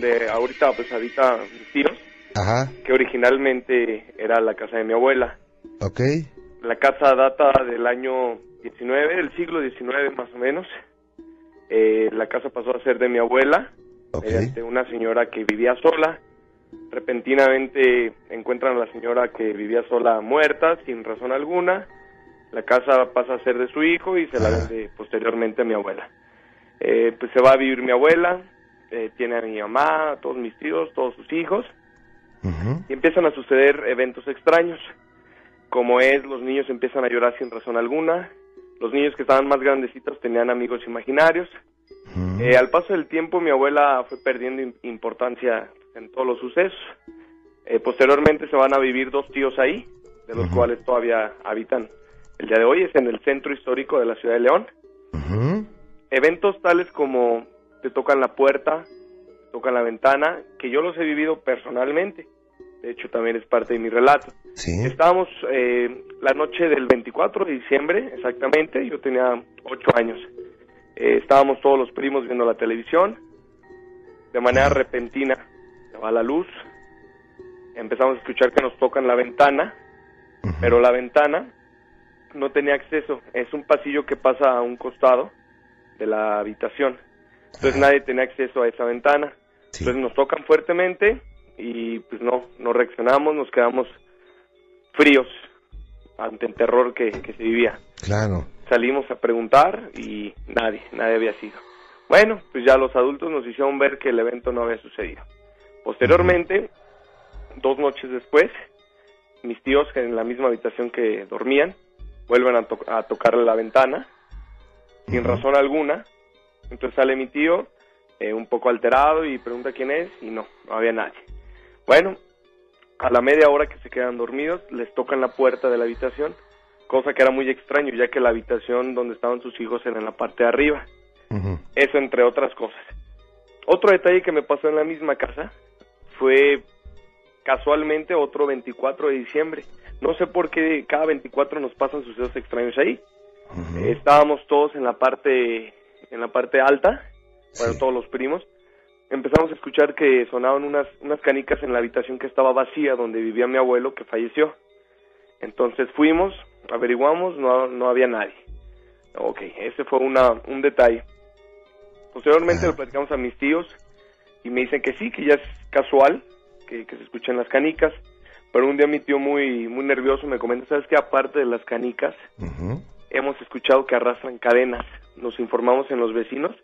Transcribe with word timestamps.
la 0.00 0.08
donde 0.08 0.28
ahorita 0.28 0.72
pues 0.72 0.92
habita 0.92 1.38
mis 1.52 1.72
tíos, 1.72 1.92
Ajá, 2.34 2.70
que 2.84 2.92
originalmente 2.92 4.12
era 4.18 4.40
la 4.40 4.54
casa 4.54 4.78
de 4.78 4.84
mi 4.84 4.92
abuela. 4.92 5.38
ok. 5.80 6.00
La 6.62 6.76
casa 6.76 7.14
data 7.14 7.62
del 7.64 7.86
año 7.86 8.38
19, 8.62 9.16
del 9.16 9.36
siglo 9.36 9.60
19 9.60 10.10
más 10.10 10.28
o 10.34 10.38
menos. 10.38 10.66
Eh, 11.68 12.08
la 12.12 12.26
casa 12.26 12.48
pasó 12.50 12.74
a 12.74 12.82
ser 12.82 12.98
de 12.98 13.08
mi 13.08 13.18
abuela, 13.18 13.70
Ok. 14.12 14.24
mediante 14.24 14.62
una 14.62 14.88
señora 14.88 15.26
que 15.30 15.44
vivía 15.44 15.74
sola. 15.82 16.18
Repentinamente 16.90 18.12
encuentran 18.30 18.76
a 18.76 18.86
la 18.86 18.92
señora 18.92 19.28
que 19.28 19.52
vivía 19.52 19.82
sola 19.88 20.20
muerta, 20.20 20.78
sin 20.86 21.04
razón 21.04 21.32
alguna. 21.32 21.86
La 22.52 22.62
casa 22.62 23.12
pasa 23.12 23.34
a 23.34 23.44
ser 23.44 23.58
de 23.58 23.68
su 23.68 23.82
hijo 23.82 24.16
y 24.16 24.26
se 24.28 24.38
la 24.40 24.48
Ajá. 24.48 24.68
vende 24.68 24.90
posteriormente 24.96 25.62
a 25.62 25.64
mi 25.64 25.74
abuela. 25.74 26.08
Eh, 26.80 27.12
pues 27.18 27.30
se 27.32 27.42
va 27.42 27.52
a 27.52 27.56
vivir 27.56 27.82
mi 27.82 27.90
abuela, 27.92 28.40
eh, 28.94 29.10
tiene 29.16 29.36
a 29.36 29.42
mi 29.42 29.60
mamá, 29.60 30.12
a 30.12 30.16
todos 30.20 30.36
mis 30.36 30.56
tíos, 30.58 30.92
todos 30.94 31.14
sus 31.16 31.32
hijos 31.32 31.64
y 32.88 32.92
empiezan 32.92 33.24
a 33.26 33.30
suceder 33.34 33.84
eventos 33.86 34.26
extraños, 34.28 34.78
como 35.70 36.00
es 36.00 36.22
los 36.24 36.42
niños 36.42 36.68
empiezan 36.68 37.02
a 37.04 37.08
llorar 37.08 37.34
sin 37.38 37.50
razón 37.50 37.76
alguna, 37.76 38.28
los 38.80 38.92
niños 38.92 39.14
que 39.16 39.22
estaban 39.22 39.48
más 39.48 39.60
grandecitos 39.60 40.20
tenían 40.20 40.50
amigos 40.50 40.80
imaginarios. 40.86 41.48
Eh, 42.40 42.56
al 42.56 42.68
paso 42.70 42.92
del 42.92 43.06
tiempo 43.06 43.40
mi 43.40 43.50
abuela 43.50 44.04
fue 44.08 44.18
perdiendo 44.22 44.60
im- 44.62 44.74
importancia 44.82 45.68
en 45.94 46.10
todos 46.12 46.26
los 46.26 46.38
sucesos. 46.38 46.78
Eh, 47.66 47.80
posteriormente 47.80 48.46
se 48.50 48.56
van 48.56 48.74
a 48.74 48.78
vivir 48.78 49.10
dos 49.10 49.26
tíos 49.32 49.58
ahí, 49.58 49.86
de 50.28 50.34
los 50.34 50.48
cuales 50.54 50.84
todavía 50.84 51.32
habitan 51.44 51.88
el 52.38 52.48
día 52.48 52.58
de 52.58 52.64
hoy, 52.64 52.82
es 52.82 52.94
en 52.94 53.06
el 53.06 53.18
centro 53.20 53.54
histórico 53.54 53.98
de 53.98 54.06
la 54.06 54.16
ciudad 54.16 54.34
de 54.34 54.40
León. 54.40 54.66
Eventos 56.10 56.60
tales 56.60 56.90
como 56.92 57.46
te 57.84 57.90
tocan 57.90 58.18
la 58.18 58.28
puerta, 58.28 58.82
te 58.82 59.52
tocan 59.52 59.74
la 59.74 59.82
ventana, 59.82 60.40
que 60.58 60.70
yo 60.70 60.80
los 60.80 60.96
he 60.96 61.04
vivido 61.04 61.40
personalmente. 61.40 62.26
De 62.80 62.92
hecho, 62.92 63.10
también 63.10 63.36
es 63.36 63.44
parte 63.44 63.74
de 63.74 63.78
mi 63.78 63.90
relato. 63.90 64.32
Sí. 64.54 64.86
Estábamos 64.86 65.28
eh, 65.52 66.02
la 66.22 66.32
noche 66.32 66.64
del 66.66 66.86
24 66.86 67.44
de 67.44 67.52
diciembre, 67.52 68.14
exactamente, 68.14 68.88
yo 68.88 69.00
tenía 69.00 69.34
ocho 69.64 69.90
años. 69.94 70.18
Eh, 70.96 71.18
estábamos 71.20 71.60
todos 71.60 71.78
los 71.78 71.90
primos 71.92 72.24
viendo 72.24 72.46
la 72.46 72.54
televisión. 72.54 73.18
De 74.32 74.40
manera 74.40 74.70
repentina 74.70 75.36
se 75.92 75.98
va 75.98 76.10
la 76.10 76.22
luz. 76.22 76.46
Empezamos 77.74 78.16
a 78.16 78.20
escuchar 78.20 78.50
que 78.50 78.62
nos 78.62 78.74
tocan 78.78 79.06
la 79.06 79.14
ventana, 79.14 79.74
pero 80.58 80.80
la 80.80 80.90
ventana 80.90 81.52
no 82.32 82.50
tenía 82.50 82.76
acceso. 82.76 83.20
Es 83.34 83.52
un 83.52 83.64
pasillo 83.64 84.06
que 84.06 84.16
pasa 84.16 84.52
a 84.56 84.62
un 84.62 84.78
costado 84.78 85.30
de 85.98 86.06
la 86.06 86.38
habitación. 86.38 86.96
Entonces 87.54 87.72
Ajá. 87.76 87.80
nadie 87.80 88.00
tenía 88.00 88.24
acceso 88.24 88.62
a 88.62 88.68
esa 88.68 88.84
ventana. 88.84 89.32
Sí. 89.70 89.84
Entonces 89.84 90.02
nos 90.02 90.14
tocan 90.14 90.44
fuertemente 90.44 91.20
y 91.56 91.98
pues 92.00 92.20
no, 92.20 92.44
no 92.58 92.72
reaccionamos, 92.72 93.34
nos 93.34 93.50
quedamos 93.50 93.86
fríos 94.92 95.26
ante 96.18 96.46
el 96.46 96.54
terror 96.54 96.94
que, 96.94 97.10
que 97.10 97.32
se 97.32 97.42
vivía. 97.42 97.78
Claro. 98.02 98.44
Salimos 98.68 99.08
a 99.10 99.16
preguntar 99.16 99.90
y 99.94 100.32
nadie, 100.46 100.82
nadie 100.92 101.16
había 101.16 101.32
sido. 101.34 101.58
Bueno, 102.08 102.40
pues 102.52 102.64
ya 102.66 102.76
los 102.76 102.94
adultos 102.94 103.30
nos 103.30 103.46
hicieron 103.46 103.78
ver 103.78 103.98
que 103.98 104.10
el 104.10 104.18
evento 104.18 104.52
no 104.52 104.62
había 104.62 104.78
sucedido. 104.78 105.22
Posteriormente, 105.82 106.70
dos 107.56 107.78
noches 107.78 108.10
después, 108.10 108.50
mis 109.42 109.60
tíos 109.62 109.86
que 109.92 110.00
en 110.00 110.14
la 110.16 110.24
misma 110.24 110.46
habitación 110.48 110.90
que 110.90 111.26
dormían, 111.26 111.74
vuelven 112.28 112.56
a, 112.56 112.62
to- 112.62 112.84
a 112.86 113.02
tocarle 113.02 113.44
la 113.44 113.54
ventana, 113.54 114.06
sin 115.08 115.24
razón 115.24 115.56
alguna. 115.56 116.04
Entonces 116.70 116.94
sale 116.94 117.16
mi 117.16 117.26
tío, 117.26 117.66
eh, 118.20 118.32
un 118.32 118.46
poco 118.46 118.68
alterado, 118.68 119.24
y 119.24 119.38
pregunta 119.38 119.72
quién 119.72 119.90
es, 119.90 120.10
y 120.20 120.30
no, 120.30 120.46
no 120.68 120.74
había 120.74 120.92
nadie. 120.92 121.18
Bueno, 121.86 122.16
a 122.98 123.10
la 123.10 123.20
media 123.20 123.48
hora 123.48 123.66
que 123.66 123.78
se 123.78 123.90
quedan 123.90 124.16
dormidos, 124.16 124.62
les 124.70 124.92
tocan 124.94 125.20
la 125.20 125.28
puerta 125.28 125.68
de 125.68 125.78
la 125.78 125.84
habitación, 125.84 126.34
cosa 126.86 127.12
que 127.12 127.22
era 127.22 127.30
muy 127.30 127.48
extraño, 127.50 127.92
ya 127.94 128.08
que 128.08 128.20
la 128.20 128.30
habitación 128.30 128.94
donde 128.94 129.14
estaban 129.14 129.42
sus 129.42 129.58
hijos 129.60 129.84
era 129.84 129.98
en 129.98 130.04
la 130.04 130.16
parte 130.16 130.42
de 130.42 130.48
arriba. 130.48 130.84
Eso 131.74 131.98
entre 131.98 132.22
otras 132.22 132.54
cosas. 132.54 132.78
Otro 133.66 133.90
detalle 133.90 134.22
que 134.22 134.30
me 134.30 134.42
pasó 134.42 134.68
en 134.68 134.76
la 134.76 134.84
misma 134.84 135.16
casa 135.16 135.50
fue 136.18 136.62
casualmente 137.42 138.14
otro 138.14 138.46
24 138.46 139.08
de 139.08 139.14
diciembre. 139.14 139.64
No 140.00 140.14
sé 140.14 140.26
por 140.26 140.50
qué 140.50 140.84
cada 140.86 141.06
24 141.06 141.60
nos 141.60 141.74
pasan 141.74 142.04
sucesos 142.04 142.36
extraños 142.36 142.76
ahí. 142.78 143.00
Estábamos 143.84 144.46
todos 144.46 144.74
en 144.74 144.84
la 144.84 144.94
parte 144.94 145.74
en 146.10 146.20
la 146.20 146.28
parte 146.28 146.60
alta, 146.60 147.02
bueno, 147.58 147.72
Sí. 147.74 147.78
todos 147.78 147.94
los 147.94 148.06
primos. 148.08 148.46
Empezamos 149.10 149.50
a 149.50 149.54
escuchar 149.54 149.94
que 149.94 150.26
sonaban 150.30 150.64
unas 150.64 150.86
unas 151.00 151.20
canicas 151.20 151.62
en 151.62 151.72
la 151.72 151.78
habitación 151.78 152.18
que 152.18 152.26
estaba 152.26 152.52
vacía 152.52 152.96
donde 152.96 153.20
vivía 153.20 153.46
mi 153.46 153.58
abuelo 153.58 153.94
que 153.94 154.04
falleció. 154.04 154.54
Entonces 155.40 155.88
fuimos, 155.94 156.34
averiguamos, 156.70 157.36
no, 157.36 157.66
no 157.66 157.88
había 157.88 158.06
nadie. 158.06 158.34
Ok, 159.16 159.40
ese 159.58 159.84
fue 159.84 159.98
una, 160.00 160.32
un 160.48 160.62
detalle. 160.62 161.04
Posteriormente 162.12 162.66
lo 162.66 162.76
platicamos 162.76 163.10
a 163.12 163.16
mis 163.16 163.36
tíos 163.38 163.66
y 164.42 164.50
me 164.50 164.62
dicen 164.62 164.82
que 164.82 164.94
sí, 164.94 165.10
que 165.10 165.24
ya 165.24 165.34
es 165.34 165.42
casual 165.70 166.22
que, 166.68 166.86
que 166.86 166.96
se 166.96 167.02
escuchen 167.02 167.36
las 167.36 167.48
canicas. 167.48 167.92
Pero 168.52 168.68
un 168.68 168.76
día 168.76 168.86
mi 168.86 169.00
tío 169.00 169.18
muy, 169.18 169.66
muy 169.68 169.84
nervioso 169.84 170.26
me 170.26 170.38
comenta, 170.38 170.66
¿sabes 170.66 170.86
qué? 170.86 170.96
Aparte 170.96 171.40
de 171.40 171.44
las 171.44 171.64
canicas, 171.64 172.14
Ujú. 172.38 172.80
hemos 173.10 173.40
escuchado 173.42 173.84
que 173.84 173.96
arrastran 173.96 174.38
cadenas. 174.38 174.84
Nos 175.16 175.38
informamos 175.38 175.90
en 175.90 176.00
los 176.00 176.12
vecinos 176.12 176.54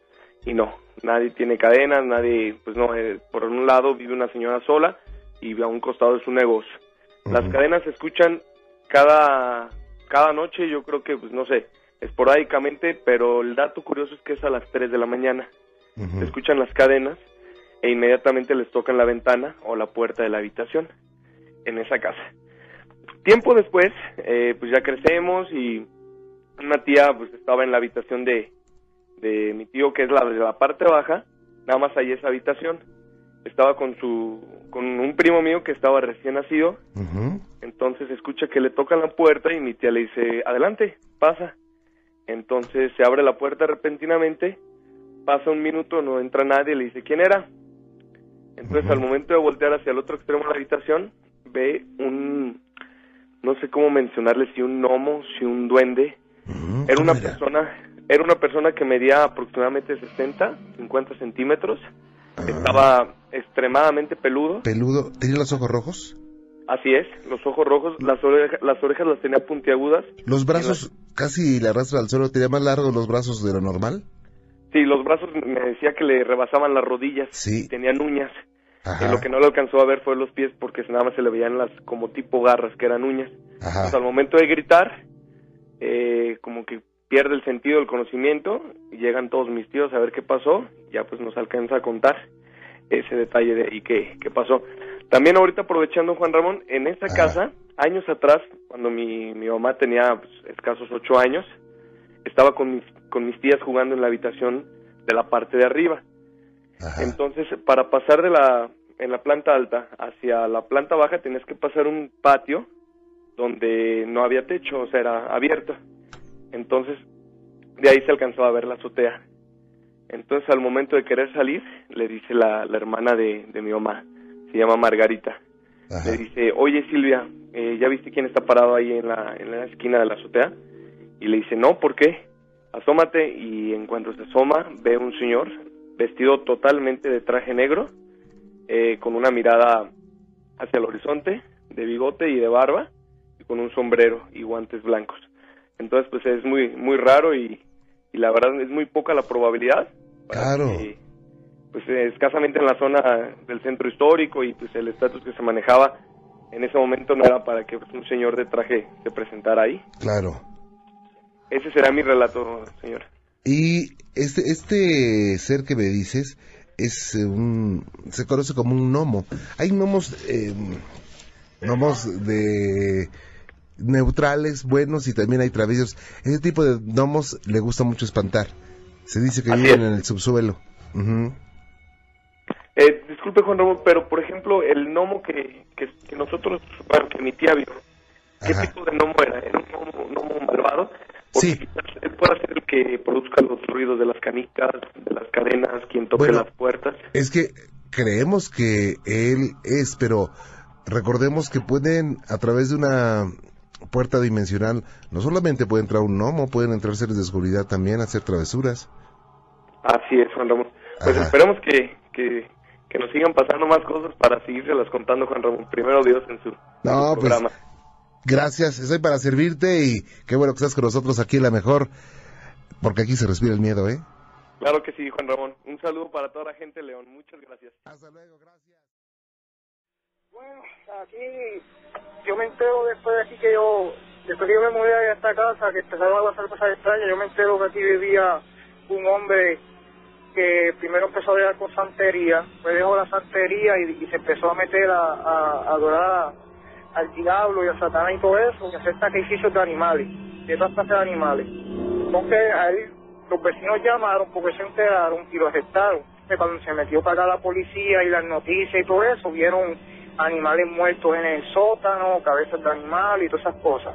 y 0.44 0.55
no, 0.55 0.75
nadie 1.03 1.31
tiene 1.31 1.59
cadenas, 1.59 2.05
nadie, 2.05 2.56
pues 2.65 2.77
no, 2.77 2.94
eh, 2.94 3.21
por 3.31 3.44
un 3.44 3.66
lado 3.66 3.94
vive 3.94 4.12
una 4.12 4.28
señora 4.28 4.61
sola 4.66 4.99
y 5.41 5.61
a 5.61 5.66
un 5.66 5.81
costado 5.81 6.16
es 6.16 6.22
su 6.22 6.31
negocio. 6.31 6.72
Las 7.27 7.49
cadenas 7.50 7.83
se 7.84 7.91
escuchan 7.91 8.41
cada, 8.88 9.69
cada 10.09 10.33
noche, 10.33 10.69
yo 10.69 10.83
creo 10.83 11.03
que, 11.03 11.16
pues 11.16 11.33
no 11.33 11.47
sé, 11.47 11.66
esporádicamente, 12.00 12.99
pero 13.05 13.43
el 13.43 13.55
dato 13.55 13.83
curioso 13.83 14.15
es 14.15 14.21
que 14.22 14.33
es 14.34 14.44
a 14.44 14.50
las 14.50 14.65
3 14.72 14.91
de 14.91 14.99
la 14.99 15.06
mañana. 15.06 15.49
Se 16.19 16.25
escuchan 16.25 16.59
las 16.59 16.72
cadenas 16.72 17.19
e 17.82 17.91
inmediatamente 17.91 18.55
les 18.55 18.71
tocan 18.71 18.97
la 18.97 19.05
ventana 19.05 19.56
o 19.65 19.77
la 19.77 19.87
puerta 19.87 20.22
de 20.22 20.31
la 20.31 20.38
habitación 20.38 20.88
en 21.67 21.78
esa 21.78 21.99
casa. 21.99 22.32
Tiempo 23.22 23.55
después, 23.55 23.93
eh, 24.17 24.55
pues 24.59 24.72
ya 24.72 24.82
crecemos 24.82 25.53
y 25.53 25.87
una 26.65 26.82
tía 26.84 27.12
pues 27.16 27.32
estaba 27.34 27.65
en 27.65 27.71
la 27.71 27.78
habitación 27.78 28.25
de, 28.25 28.53
de 29.19 29.54
mi 29.54 29.66
tío 29.66 29.93
que 29.93 30.04
es 30.04 30.10
la 30.10 30.25
de 30.25 30.38
la 30.38 30.59
parte 30.59 30.84
baja, 30.84 31.25
nada 31.66 31.78
más 31.78 31.97
ahí 31.97 32.12
esa 32.12 32.28
habitación. 32.28 32.78
Estaba 33.44 33.76
con 33.76 33.97
su 33.98 34.41
con 34.70 34.84
un 34.84 35.16
primo 35.16 35.43
mío 35.43 35.65
que 35.65 35.72
estaba 35.72 36.00
recién 36.00 36.34
nacido, 36.34 36.78
entonces 37.62 38.10
escucha 38.10 38.47
que 38.49 38.60
le 38.60 38.70
tocan 38.70 39.00
la 39.00 39.09
puerta 39.09 39.53
y 39.53 39.60
mi 39.60 39.75
tía 39.75 39.91
le 39.91 40.00
dice, 40.00 40.43
"Adelante, 40.47 40.99
pasa." 41.19 41.54
Entonces 42.26 42.93
se 42.97 43.04
abre 43.04 43.22
la 43.22 43.38
puerta 43.38 43.66
repentinamente, 43.66 44.59
pasa 45.25 45.50
un 45.50 45.62
minuto, 45.62 46.00
no 46.03 46.20
entra 46.20 46.44
nadie, 46.44 46.76
le 46.76 46.84
dice, 46.84 47.03
¿quién 47.03 47.20
era? 47.20 47.49
Entonces 48.56 48.88
al 48.91 49.00
momento 49.00 49.32
de 49.32 49.41
voltear 49.41 49.72
hacia 49.72 49.91
el 49.93 49.99
otro 49.99 50.16
extremo 50.16 50.43
de 50.43 50.49
la 50.50 50.54
habitación, 50.54 51.12
ve 51.47 51.84
un, 51.99 52.60
no 53.43 53.54
sé 53.60 53.69
cómo 53.69 53.91
mencionarle, 53.91 54.53
si 54.54 54.62
un 54.62 54.81
gnomo, 54.81 55.22
si 55.38 55.44
un 55.44 55.66
duende, 55.66 56.16
Era 56.87 56.97
¿Cómo 56.97 57.11
una 57.12 57.21
persona, 57.21 57.93
era 58.09 58.23
una 58.25 58.35
persona 58.37 58.73
que 58.73 58.85
medía 58.85 59.25
aproximadamente 59.25 59.99
60, 59.99 60.59
50 60.77 61.19
centímetros, 61.19 61.79
Ah. 62.37 62.43
estaba 62.47 63.15
extremadamente 63.32 64.17
peludo, 64.17 64.62
Peludo. 64.62 65.11
¿Tenía 65.19 65.37
los 65.37 65.53
ojos 65.53 65.69
rojos? 65.71 66.17
así 66.69 66.94
es, 66.94 67.06
los 67.29 67.44
ojos 67.44 67.67
rojos, 67.67 67.97
las, 68.00 68.23
oreja- 68.23 68.59
las 68.62 68.81
orejas 68.82 69.05
las 69.06 69.21
tenía 69.21 69.44
puntiagudas, 69.44 70.05
Los 70.25 70.47
brazos 70.47 70.93
casi 71.17 71.59
le 71.61 71.69
arrastra 71.69 71.99
al 71.99 72.09
suelo. 72.09 72.31
¿Tenía 72.31 72.49
más 72.49 72.62
largos 72.62 72.94
los 72.94 73.09
brazos 73.09 73.43
de 73.44 73.53
lo 73.53 73.61
normal? 73.61 74.05
sí, 74.73 74.85
los 74.85 75.03
brazos 75.05 75.29
me 75.35 75.59
decía 75.61 75.94
que 75.99 76.05
le 76.05 76.23
rebasaban 76.23 76.73
las 76.75 76.85
rodillas, 76.85 77.26
Sí. 77.33 77.69
tenían 77.69 78.00
uñas, 78.00 78.31
Ajá. 78.85 79.05
Eh, 79.09 79.11
lo 79.11 79.21
que 79.21 79.29
no 79.29 79.41
le 79.41 79.47
alcanzó 79.47 79.79
a 79.81 79.85
ver 79.85 80.00
fue 80.03 80.15
los 80.17 80.31
pies 80.31 80.53
porque 80.61 80.83
nada 80.88 81.05
más 81.05 81.15
se 81.17 81.21
le 81.23 81.29
veían 81.29 81.59
las 81.59 81.71
como 81.85 82.09
tipo 82.11 82.41
garras 82.41 82.75
que 82.79 82.87
eran 82.87 83.03
uñas. 83.05 83.31
Entonces, 83.55 83.93
al 83.93 83.97
Ajá. 83.97 83.99
momento 84.00 84.37
de 84.38 84.47
gritar, 84.47 85.03
eh, 85.81 86.19
como 86.40 86.64
que 86.64 86.81
pierde 87.08 87.34
el 87.34 87.44
sentido 87.44 87.78
del 87.78 87.87
conocimiento 87.87 88.62
y 88.92 88.98
llegan 88.98 89.31
todos 89.31 89.48
mis 89.48 89.69
tíos 89.70 89.92
a 89.92 89.98
ver 89.98 90.12
qué 90.12 90.22
pasó. 90.22 90.64
Ya 90.92 91.04
pues 91.04 91.20
nos 91.20 91.37
alcanza 91.37 91.76
a 91.76 91.82
contar 91.82 92.16
ese 92.88 93.14
detalle 93.14 93.54
de 93.54 93.64
ahí 93.64 93.81
que, 93.82 94.19
que 94.20 94.31
pasó. 94.31 94.62
También 95.08 95.37
ahorita 95.37 95.62
aprovechando 95.62 96.14
Juan 96.14 96.32
Ramón, 96.32 96.62
en 96.69 96.87
esta 96.87 97.06
Ajá. 97.06 97.14
casa, 97.14 97.52
años 97.76 98.08
atrás, 98.08 98.40
cuando 98.69 98.90
mi, 98.90 99.34
mi 99.34 99.48
mamá 99.48 99.75
tenía 99.75 100.16
pues, 100.20 100.31
escasos 100.46 100.88
ocho 100.92 101.19
años, 101.19 101.44
estaba 102.25 102.54
con 102.54 102.76
mis, 102.76 102.84
con 103.08 103.26
mis 103.26 103.40
tías 103.40 103.60
jugando 103.62 103.94
en 103.94 104.00
la 104.00 104.06
habitación 104.06 104.66
de 105.06 105.14
la 105.14 105.28
parte 105.28 105.56
de 105.56 105.64
arriba. 105.64 106.02
Ajá. 106.81 107.02
Entonces, 107.02 107.46
para 107.66 107.90
pasar 107.90 108.22
de 108.22 108.31
la 108.31 108.70
en 109.00 109.10
la 109.10 109.22
planta 109.22 109.54
alta 109.54 109.88
hacia 109.98 110.46
la 110.46 110.69
planta 110.69 110.94
baja 110.94 111.22
tenías 111.22 111.44
que 111.46 111.54
pasar 111.54 111.87
un 111.87 112.12
patio 112.20 112.66
donde 113.34 114.04
no 114.06 114.22
había 114.22 114.46
techo, 114.46 114.81
o 114.81 114.87
sea, 114.88 115.00
era 115.00 115.34
abierto. 115.34 115.75
Entonces, 116.52 116.99
de 117.79 117.88
ahí 117.88 118.00
se 118.05 118.11
alcanzó 118.11 118.44
a 118.44 118.50
ver 118.50 118.64
la 118.64 118.75
azotea. 118.75 119.23
Entonces 120.08 120.49
al 120.50 120.61
momento 120.61 120.97
de 120.97 121.05
querer 121.05 121.32
salir, 121.32 121.62
le 121.88 122.08
dice 122.08 122.35
la, 122.35 122.64
la 122.67 122.76
hermana 122.76 123.14
de, 123.14 123.47
de 123.52 123.62
mi 123.62 123.70
mamá, 123.70 124.05
se 124.50 124.58
llama 124.58 124.76
Margarita, 124.76 125.41
Ajá. 125.91 126.11
le 126.11 126.17
dice, 126.17 126.52
oye 126.56 126.85
Silvia, 126.91 127.29
eh, 127.52 127.79
¿ya 127.81 127.88
viste 127.88 128.11
quién 128.11 128.26
está 128.26 128.44
parado 128.44 128.75
ahí 128.75 128.93
en 128.93 129.06
la, 129.06 129.37
en 129.38 129.52
la 129.52 129.67
esquina 129.67 130.00
de 130.00 130.06
la 130.06 130.14
azotea? 130.14 130.52
Y 131.20 131.29
le 131.29 131.37
dice, 131.37 131.55
no, 131.55 131.79
¿por 131.79 131.94
qué? 131.94 132.26
Asómate 132.73 133.29
y 133.37 133.73
en 133.73 133.87
cuanto 133.87 134.12
se 134.14 134.23
asoma 134.23 134.67
ve 134.82 134.97
un 134.97 135.17
señor 135.19 135.49
vestido 135.97 136.41
totalmente 136.41 137.08
de 137.08 137.20
traje 137.20 137.55
negro, 137.55 137.91
eh, 138.67 138.99
con 139.00 139.14
una 139.14 139.31
mirada 139.31 139.91
hacia 140.58 140.79
el 140.79 140.85
horizonte, 140.87 141.43
de 141.69 141.85
bigote 141.85 142.29
y 142.31 142.37
de 142.37 142.49
barba, 142.49 142.88
y 143.38 143.44
con 143.44 143.61
un 143.61 143.70
sombrero 143.73 144.23
y 144.32 144.43
guantes 144.43 144.82
blancos. 144.82 145.20
Entonces, 145.81 146.09
pues 146.11 146.25
es 146.27 146.44
muy 146.44 146.69
muy 146.77 146.97
raro 146.99 147.35
y, 147.35 147.61
y 148.12 148.19
la 148.19 148.31
verdad 148.31 148.61
es 148.61 148.69
muy 148.69 148.87
poca 148.87 149.15
la 149.15 149.23
probabilidad. 149.23 149.88
Claro. 150.29 150.79
que, 150.79 150.97
pues 151.73 151.88
escasamente 151.88 152.59
en 152.59 152.67
la 152.67 152.79
zona 152.79 153.35
del 153.47 153.61
centro 153.62 153.88
histórico 153.88 154.44
y 154.44 154.55
pues 154.55 154.75
el 154.75 154.88
estatus 154.88 155.25
que 155.25 155.32
se 155.32 155.43
manejaba 155.43 155.99
en 156.53 156.65
ese 156.65 156.77
momento 156.77 157.15
no 157.15 157.25
era 157.25 157.44
para 157.44 157.65
que 157.65 157.79
pues, 157.79 157.93
un 157.93 158.05
señor 158.09 158.37
de 158.37 158.44
traje 158.44 158.87
se 159.03 159.11
presentara 159.11 159.62
ahí. 159.62 159.82
Claro. 160.00 160.41
Ese 161.50 161.71
será 161.73 161.91
mi 161.91 162.03
relato, 162.03 162.65
señor. 162.81 163.03
Y 163.44 163.94
este, 164.15 164.43
este 164.50 165.38
ser 165.38 165.65
que 165.65 165.76
me 165.76 165.85
dices 165.85 166.37
es 166.76 167.15
eh, 167.15 167.25
un, 167.25 167.85
se 168.11 168.26
conoce 168.26 168.55
como 168.55 168.75
un 168.75 168.93
gnomo. 168.93 169.25
Hay 169.59 169.71
gnomos, 169.71 170.29
eh, 170.29 170.53
gnomos 171.61 172.26
de 172.26 173.09
neutrales, 173.81 174.65
buenos 174.65 175.06
y 175.09 175.15
también 175.15 175.41
hay 175.41 175.50
traviesos. 175.50 175.97
Ese 176.25 176.38
tipo 176.38 176.65
de 176.65 176.79
gnomos 176.79 177.41
le 177.47 177.61
gusta 177.61 177.85
mucho 177.85 178.05
espantar. 178.05 178.47
Se 179.05 179.21
dice 179.21 179.43
que 179.43 179.53
Así 179.53 179.62
viven 179.62 179.81
es. 179.81 179.87
en 179.88 179.93
el 179.94 180.05
subsuelo. 180.05 180.56
Eh, 182.77 183.05
disculpe, 183.09 183.43
Juan 183.43 183.59
Ramón, 183.59 183.79
pero 183.85 184.09
por 184.09 184.21
ejemplo, 184.23 184.62
el 184.62 184.87
gnomo 184.91 185.23
que, 185.23 185.67
que, 185.77 185.88
que 186.09 186.17
nosotros, 186.17 186.62
bueno, 186.88 187.09
que 187.09 187.23
mi 187.23 187.32
tía 187.32 187.55
vio, 187.55 187.67
¿qué 188.47 188.53
Ajá. 188.53 188.62
tipo 188.67 188.85
de 188.85 188.93
gnomo 188.93 189.15
era? 189.21 189.38
¿Era 189.41 189.59
un 189.59 189.65
gnomo, 189.67 190.09
gnomo 190.09 190.41
malvado? 190.47 190.91
Porque 191.33 191.49
Sí. 191.49 191.69
él 192.03 192.11
pueda 192.12 192.41
ser 192.41 192.50
el 192.56 192.62
que 192.65 192.99
produzca 193.05 193.43
los 193.43 193.61
ruidos 193.67 193.99
de 193.99 194.06
las 194.06 194.19
canicas, 194.21 194.71
de 194.94 195.15
las 195.15 195.29
cadenas, 195.33 195.83
quien 195.91 196.09
toque 196.09 196.25
Bueno. 196.25 196.44
las 196.44 196.53
puertas. 196.56 196.94
Es 197.12 197.31
que 197.31 197.50
creemos 197.91 198.49
que 198.49 198.97
él 199.05 199.53
es, 199.65 199.97
pero 199.97 200.31
recordemos 200.87 201.50
que 201.50 201.61
pueden, 201.61 202.19
a 202.29 202.38
través 202.38 202.71
de 202.71 202.76
una 202.76 203.26
puerta 203.91 204.21
dimensional, 204.21 204.85
no 205.11 205.21
solamente 205.21 205.67
puede 205.67 205.82
entrar 205.82 206.03
un 206.03 206.17
gnomo, 206.19 206.49
pueden 206.49 206.73
entrar 206.73 206.97
seres 206.97 207.17
de 207.17 207.23
oscuridad 207.23 207.67
también, 207.67 208.00
hacer 208.00 208.23
travesuras. 208.23 208.88
Así 209.82 210.21
es, 210.21 210.32
Juan 210.35 210.49
Ramón. 210.49 210.69
Pues 211.03 211.17
Ajá. 211.17 211.25
esperemos 211.27 211.56
que, 211.62 211.97
que, 212.12 212.49
que 212.88 212.99
nos 212.99 213.11
sigan 213.12 213.32
pasando 213.32 213.67
más 213.67 213.81
cosas 213.87 214.15
para 214.19 214.44
seguírselas 214.44 214.88
contando, 214.91 215.27
Juan 215.27 215.43
Ramón. 215.43 215.67
Primero 215.71 216.03
Dios 216.05 216.23
en 216.29 216.43
su, 216.43 216.50
en 216.50 216.56
No, 216.85 217.15
su 217.15 217.21
pues 217.21 217.31
programa. 217.31 217.50
gracias, 218.25 218.79
estoy 218.79 218.99
para 218.99 219.19
servirte 219.19 219.85
y 219.85 220.03
qué 220.26 220.37
bueno 220.37 220.53
que 220.53 220.59
estás 220.59 220.75
con 220.75 220.85
nosotros 220.85 221.19
aquí 221.19 221.38
en 221.38 221.44
la 221.44 221.50
mejor, 221.50 221.88
porque 222.83 223.03
aquí 223.03 223.17
se 223.17 223.26
respira 223.26 223.55
el 223.55 223.61
miedo, 223.61 223.88
¿eh? 223.88 224.00
Claro 224.59 224.83
que 224.83 224.93
sí, 224.93 225.09
Juan 225.09 225.26
Ramón. 225.26 225.55
Un 225.65 225.81
saludo 225.81 226.11
para 226.11 226.31
toda 226.31 226.44
la 226.47 226.55
gente 226.55 226.81
de 226.81 226.87
León. 226.87 227.06
Muchas 227.09 227.41
gracias. 227.41 227.73
Hasta 227.87 228.11
luego, 228.11 228.37
gracias. 228.38 228.80
Bueno, 230.32 230.62
aquí 231.03 231.62
yo 232.27 232.37
me 232.37 232.44
entero 232.47 232.85
después 232.85 233.17
de 233.17 233.23
aquí 233.23 233.37
que 233.41 233.53
yo, 233.53 233.93
después 234.27 234.47
que 234.49 234.55
yo 234.55 234.61
me 234.61 234.71
mudé 234.79 234.94
a 234.94 235.12
esta 235.12 235.35
casa, 235.35 235.73
que 235.73 235.81
empezaron 235.81 236.19
a 236.19 236.31
pasar 236.31 236.49
cosas 236.49 236.73
extrañas, 236.75 237.09
yo 237.09 237.17
me 237.17 237.25
entero 237.25 237.59
que 237.59 237.65
aquí 237.67 237.82
vivía 237.82 238.41
un 238.91 239.06
hombre 239.06 239.59
que 240.35 240.75
primero 240.79 241.06
empezó 241.09 241.32
a 241.32 241.35
ver 241.35 241.56
con 241.56 241.75
santería, 241.75 242.43
después 242.43 242.75
dejó 242.77 242.97
la 242.97 243.06
santería 243.09 243.77
y, 243.79 244.06
se 244.06 244.17
empezó 244.17 244.50
a 244.50 244.55
meter 244.55 244.91
a, 244.91 244.99
a- 245.15 245.62
adorar 245.75 246.33
al 246.94 247.15
diablo 247.15 247.65
y 247.65 247.69
a 247.69 247.79
Satanás 247.79 248.12
y 248.15 248.19
todo 248.19 248.38
eso, 248.38 248.71
y 248.73 248.76
hacer 248.76 248.99
sacrificios 249.00 249.53
de 249.53 249.61
animales, 249.61 250.06
de 250.47 250.56
todas 250.56 250.73
clases 250.75 250.91
de 250.91 250.99
animales. 250.99 251.47
Entonces 251.49 252.55
a 252.55 252.71
los 253.31 253.43
vecinos 253.43 253.83
llamaron 253.83 254.31
porque 254.33 254.56
se 254.56 254.62
enteraron 254.62 255.26
y 255.33 255.37
lo 255.38 255.49
arrestaron. 255.49 256.03
Cuando 256.38 256.62
se 256.62 256.73
metió 256.75 257.03
para 257.03 257.25
acá 257.25 257.35
la 257.35 257.43
policía 257.43 258.05
y 258.05 258.09
las 258.09 258.25
noticias 258.25 258.83
y 258.85 258.87
todo 258.87 259.03
eso, 259.03 259.33
vieron 259.33 259.76
animales 260.20 260.67
muertos 260.70 261.17
en 261.17 261.25
el 261.25 261.52
sótano, 261.52 262.20
cabezas 262.22 262.62
de 262.62 262.70
animales 262.70 263.26
y 263.26 263.31
todas 263.31 263.46
esas 263.46 263.62
cosas. 263.62 263.94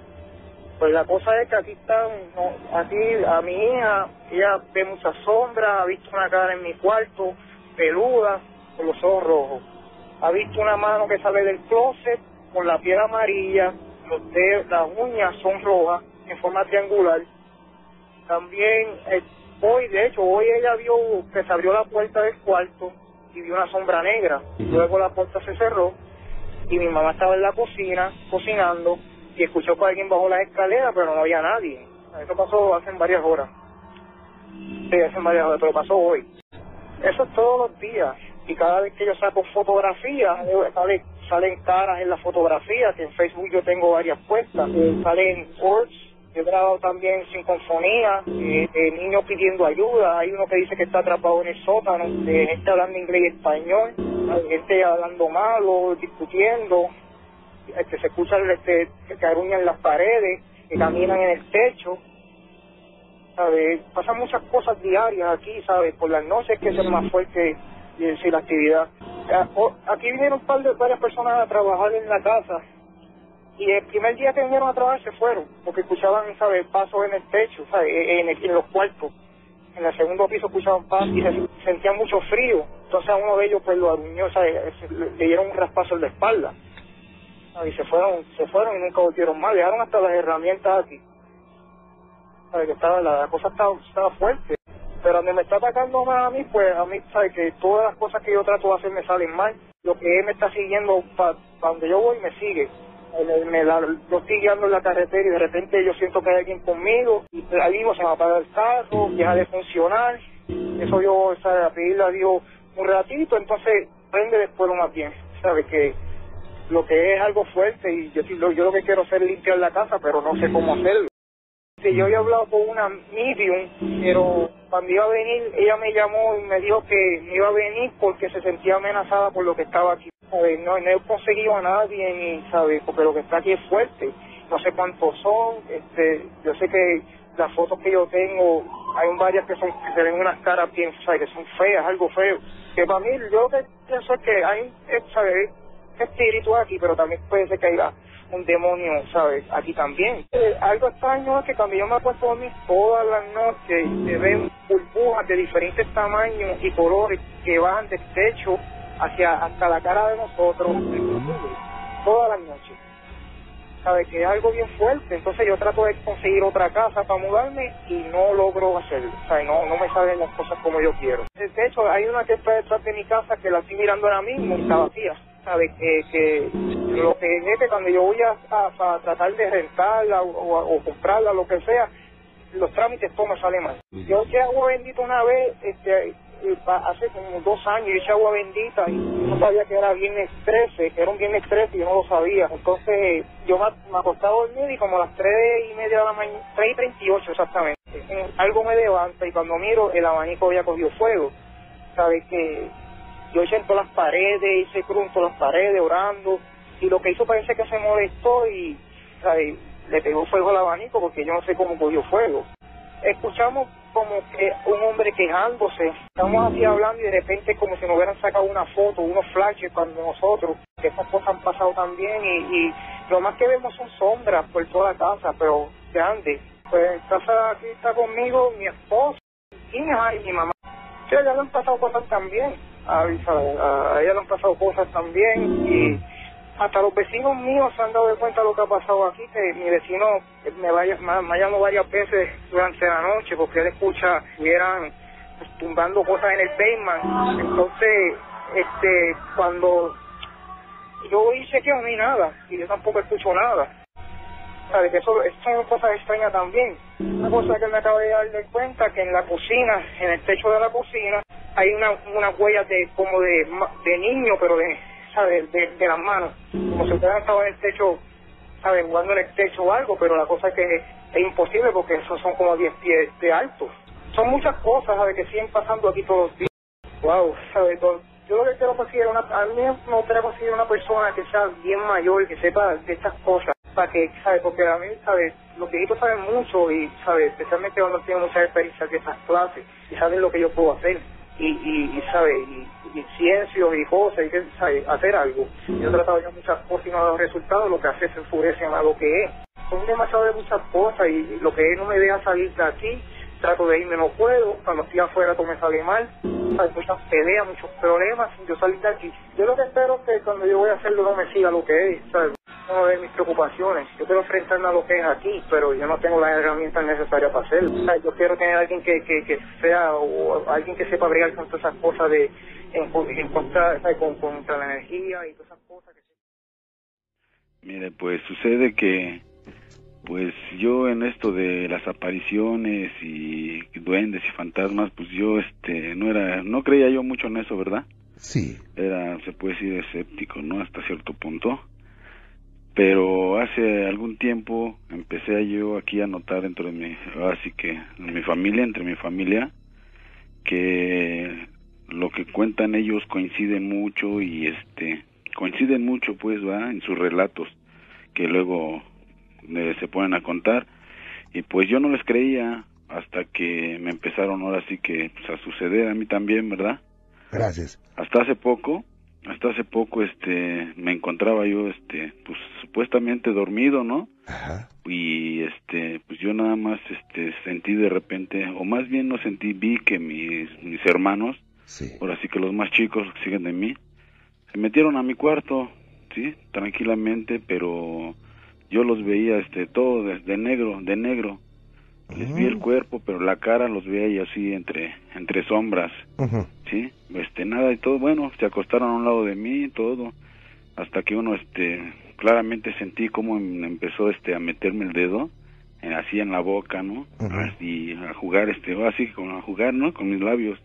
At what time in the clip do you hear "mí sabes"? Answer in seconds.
96.86-97.34, 284.78-285.34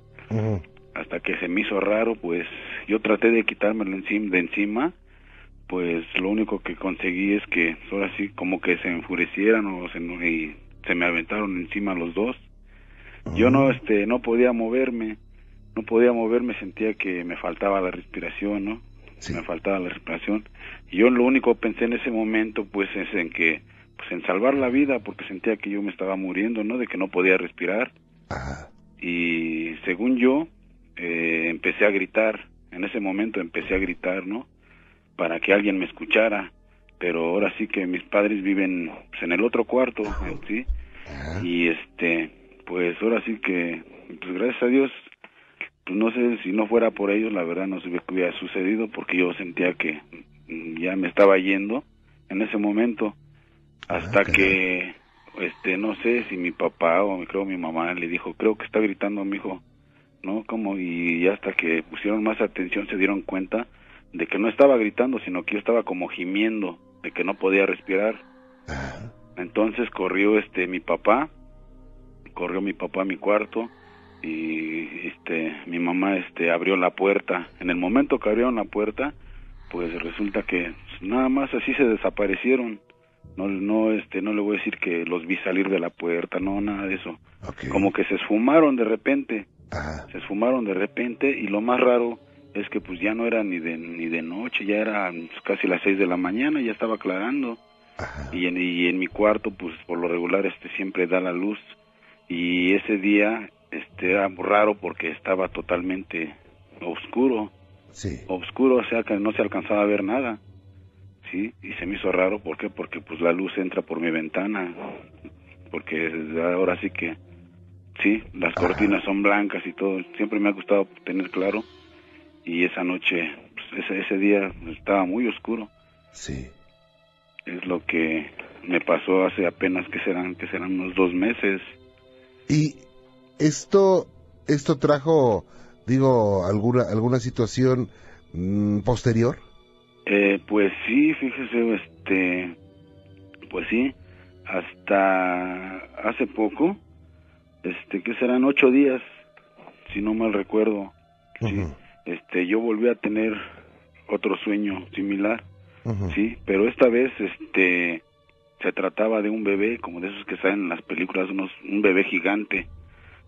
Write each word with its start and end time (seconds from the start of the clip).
Hasta 0.94 1.20
que 1.20 1.36
se 1.38 1.48
me 1.48 1.60
hizo 1.62 1.78
raro, 1.80 2.14
pues, 2.14 2.46
yo 2.88 3.00
traté 3.00 3.30
de 3.30 3.44
quitármelo 3.44 3.94
encima, 3.96 4.30
de 4.30 4.38
encima, 4.38 4.92
pues, 5.66 6.04
lo 6.18 6.30
único 6.30 6.60
que 6.60 6.74
conseguí 6.74 7.34
es 7.34 7.46
que, 7.46 7.76
ahora 7.92 8.10
sí, 8.16 8.30
como 8.30 8.60
que 8.60 8.78
se 8.78 8.88
enfurecieran 8.88 9.66
o 9.66 9.88
se, 9.90 9.98
y 10.00 10.56
se 10.86 10.94
me 10.94 11.06
aventaron 11.06 11.58
encima 11.58 11.94
los 11.94 12.14
dos. 12.14 12.36
Yo 13.36 13.50
no, 13.50 13.70
este, 13.70 14.06
no 14.06 14.20
podía 14.20 14.52
moverme, 14.52 15.18
no 15.76 15.82
podía 15.82 16.12
moverme, 16.12 16.58
sentía 16.58 16.94
que 16.94 17.24
me 17.24 17.36
faltaba 17.36 17.80
la 17.80 17.90
respiración, 17.90 18.64
¿no? 18.64 18.82
Me 19.34 19.42
faltaba 19.42 19.78
la 19.78 19.90
respiración. 19.90 20.48
Y 20.90 20.98
yo 20.98 21.10
lo 21.10 21.24
único 21.24 21.54
que 21.54 21.60
pensé 21.60 21.84
en 21.84 21.92
ese 21.92 22.10
momento, 22.10 22.64
pues, 22.64 22.88
es 22.96 23.12
en 23.14 23.30
que, 23.30 23.60
pues, 23.96 24.10
en 24.12 24.22
salvar 24.26 24.54
la 24.54 24.68
vida, 24.68 25.00
porque 25.00 25.26
sentía 25.26 25.56
que 25.56 25.70
yo 25.70 25.82
me 25.82 25.90
estaba 25.90 26.16
muriendo, 26.16 26.64
¿no? 26.64 26.78
De 26.78 26.86
que 26.86 26.96
no 26.96 27.08
podía 27.08 27.36
respirar. 27.36 27.92
Y 29.00 29.74
según 29.84 30.16
yo, 30.16 30.48
eh, 30.96 31.46
empecé 31.48 31.84
a 31.84 31.90
gritar, 31.90 32.46
en 32.70 32.84
ese 32.84 33.00
momento 33.00 33.40
empecé 33.40 33.74
a 33.74 33.78
gritar, 33.78 34.26
¿no? 34.26 34.46
Para 35.16 35.38
que 35.40 35.52
alguien 35.52 35.78
me 35.78 35.84
escuchara 35.84 36.50
pero 37.00 37.24
ahora 37.24 37.52
sí 37.56 37.66
que 37.66 37.86
mis 37.86 38.02
padres 38.04 38.42
viven 38.42 38.92
pues, 39.10 39.22
en 39.22 39.32
el 39.32 39.42
otro 39.42 39.64
cuarto, 39.64 40.02
¿sí? 40.46 40.66
Y 41.42 41.68
este, 41.68 42.30
pues 42.66 42.96
ahora 43.02 43.24
sí 43.24 43.38
que, 43.38 43.82
pues 44.20 44.34
gracias 44.34 44.62
a 44.62 44.66
Dios, 44.66 44.92
pues 45.90 45.98
no 45.98 46.12
sé 46.12 46.40
si 46.44 46.52
no 46.52 46.68
fuera 46.68 46.92
por 46.92 47.10
ellos, 47.10 47.32
la 47.32 47.42
verdad 47.42 47.66
no 47.66 47.80
sé 47.80 47.90
qué 47.90 48.14
hubiera 48.14 48.32
sucedido 48.38 48.86
porque 48.86 49.16
yo 49.16 49.34
sentía 49.34 49.74
que 49.74 50.00
mm, 50.46 50.78
ya 50.78 50.94
me 50.94 51.08
estaba 51.08 51.36
yendo 51.36 51.82
en 52.28 52.42
ese 52.42 52.58
momento. 52.58 53.16
Hasta 53.88 54.22
que 54.22 54.94
este 55.40 55.76
no 55.78 55.96
sé 55.96 56.26
si 56.28 56.36
mi 56.36 56.52
papá 56.52 57.02
o 57.02 57.24
creo 57.24 57.44
mi 57.44 57.56
mamá 57.56 57.92
le 57.94 58.06
dijo 58.06 58.34
creo 58.34 58.54
que 58.54 58.66
está 58.66 58.78
gritando 58.78 59.24
mi 59.24 59.38
hijo 59.38 59.62
no 60.22 60.44
como 60.46 60.78
y 60.78 61.26
hasta 61.26 61.54
que 61.54 61.82
pusieron 61.82 62.22
más 62.22 62.40
atención 62.40 62.86
se 62.86 62.96
dieron 62.96 63.22
cuenta 63.22 63.66
de 64.12 64.28
que 64.28 64.38
no 64.38 64.48
estaba 64.48 64.76
gritando 64.76 65.18
sino 65.24 65.42
que 65.42 65.54
yo 65.54 65.58
estaba 65.58 65.82
como 65.82 66.06
gimiendo 66.06 66.78
de 67.02 67.10
que 67.10 67.24
no 67.24 67.34
podía 67.34 67.66
respirar. 67.66 68.22
Entonces 69.36 69.90
corrió 69.90 70.38
este 70.38 70.68
mi 70.68 70.78
papá 70.78 71.30
corrió 72.32 72.60
mi 72.60 72.74
papá 72.74 73.02
a 73.02 73.06
mi 73.06 73.16
cuarto 73.16 73.68
y 74.22 75.08
este 75.08 75.56
mi 75.66 75.78
mamá 75.78 76.16
este 76.16 76.50
abrió 76.50 76.76
la 76.76 76.90
puerta. 76.90 77.48
En 77.60 77.70
el 77.70 77.76
momento 77.76 78.18
que 78.18 78.28
abrieron 78.28 78.56
la 78.56 78.64
puerta 78.64 79.14
pues 79.70 79.92
resulta 80.02 80.42
que 80.42 80.72
nada 81.00 81.28
más 81.28 81.52
así 81.54 81.72
se 81.74 81.84
desaparecieron. 81.84 82.80
No 83.36 83.48
no 83.48 83.92
este 83.92 84.20
no 84.20 84.32
le 84.32 84.40
voy 84.40 84.56
a 84.56 84.58
decir 84.58 84.78
que 84.78 85.04
los 85.04 85.26
vi 85.26 85.36
salir 85.38 85.68
de 85.68 85.78
la 85.78 85.90
puerta 85.90 86.38
no 86.40 86.60
nada 86.60 86.86
de 86.86 86.94
eso. 86.94 87.18
Como 87.70 87.92
que 87.92 88.04
se 88.04 88.16
esfumaron 88.16 88.76
de 88.76 88.84
repente. 88.84 89.46
Se 90.10 90.18
esfumaron 90.18 90.64
de 90.64 90.74
repente 90.74 91.30
y 91.30 91.46
lo 91.46 91.60
más 91.60 91.80
raro 91.80 92.18
es 92.54 92.68
que 92.70 92.80
pues 92.80 93.00
ya 93.00 93.14
no 93.14 93.26
era 93.26 93.44
ni 93.44 93.60
de 93.60 93.78
ni 93.78 94.06
de 94.06 94.22
noche 94.22 94.64
ya 94.64 94.76
era 94.76 95.12
casi 95.44 95.68
las 95.68 95.80
seis 95.82 95.98
de 95.98 96.06
la 96.06 96.16
mañana 96.16 96.60
ya 96.60 96.72
estaba 96.72 96.96
aclarando. 96.96 97.56
Y 98.32 98.46
en, 98.46 98.56
y 98.56 98.86
en 98.86 98.98
mi 98.98 99.06
cuarto 99.06 99.50
pues 99.50 99.74
por 99.86 99.98
lo 99.98 100.08
regular 100.08 100.44
este 100.46 100.68
siempre 100.76 101.06
da 101.06 101.20
la 101.20 101.32
luz. 101.32 101.58
Y 102.28 102.74
ese 102.74 102.96
día 102.96 103.50
este 103.70 104.12
era 104.12 104.28
raro 104.28 104.74
porque 104.74 105.10
estaba 105.10 105.48
totalmente 105.48 106.34
oscuro. 106.80 107.52
Sí. 107.92 108.20
oscuro 108.28 108.76
o 108.76 108.84
sea 108.84 109.02
que 109.02 109.18
no 109.18 109.32
se 109.32 109.42
alcanzaba 109.42 109.82
a 109.82 109.86
ver 109.86 110.04
nada. 110.04 110.38
Sí 111.30 111.52
y 111.62 111.72
se 111.74 111.86
me 111.86 111.96
hizo 111.96 112.12
raro 112.12 112.38
¿por 112.38 112.56
qué? 112.56 112.70
porque 112.70 113.00
pues 113.00 113.20
la 113.20 113.32
luz 113.32 113.56
entra 113.58 113.82
por 113.82 114.00
mi 114.00 114.10
ventana. 114.10 114.74
Porque 115.70 116.10
ahora 116.42 116.80
sí 116.80 116.90
que 116.90 117.16
sí 118.02 118.22
las 118.34 118.54
cortinas 118.54 119.04
son 119.04 119.22
blancas 119.22 119.64
y 119.66 119.72
todo. 119.72 120.00
Siempre 120.16 120.40
me 120.40 120.48
ha 120.48 120.52
gustado 120.52 120.86
tener 121.04 121.30
claro. 121.30 121.62
Y 122.44 122.64
esa 122.64 122.82
noche 122.84 123.30
pues, 123.54 123.84
ese, 123.84 124.00
ese 124.00 124.18
día 124.18 124.52
estaba 124.68 125.04
muy 125.04 125.26
oscuro. 125.28 125.68
Sí. 126.12 126.48
Es 127.46 127.64
lo 127.66 127.84
que 127.84 128.30
me 128.66 128.80
pasó 128.80 129.24
hace 129.24 129.46
apenas 129.46 129.88
que 129.88 130.00
serán 130.00 130.34
que 130.34 130.46
serán 130.48 130.80
unos 130.80 130.94
dos 130.94 131.12
meses. 131.12 131.60
Y 132.48 132.76
esto, 133.40 134.06
esto 134.46 134.78
trajo, 134.78 135.44
digo, 135.86 136.46
alguna, 136.46 136.84
alguna 136.90 137.18
situación 137.18 137.88
mm, 138.32 138.80
posterior. 138.80 139.38
Eh, 140.06 140.40
pues 140.46 140.72
sí, 140.86 141.14
fíjese, 141.14 141.74
este, 141.74 142.56
pues 143.50 143.66
sí, 143.68 143.94
hasta 144.46 145.76
hace 146.08 146.26
poco, 146.26 146.76
este, 147.62 148.02
que 148.02 148.14
serán 148.14 148.44
ocho 148.44 148.70
días, 148.70 149.02
si 149.92 150.00
no 150.00 150.14
mal 150.14 150.32
recuerdo, 150.32 150.92
este, 152.04 152.46
yo 152.46 152.60
volví 152.60 152.88
a 152.88 152.94
tener 152.94 153.32
otro 154.08 154.36
sueño 154.38 154.86
similar, 154.94 155.44
sí, 156.14 156.36
pero 156.44 156.68
esta 156.68 156.88
vez, 156.88 157.12
este, 157.18 158.02
se 158.60 158.72
trataba 158.72 159.22
de 159.22 159.30
un 159.30 159.44
bebé, 159.44 159.78
como 159.78 160.00
de 160.00 160.08
esos 160.08 160.24
que 160.26 160.36
salen 160.36 160.62
en 160.62 160.68
las 160.68 160.82
películas, 160.82 161.30
unos, 161.30 161.50
un 161.68 161.82
bebé 161.82 162.04
gigante, 162.04 162.66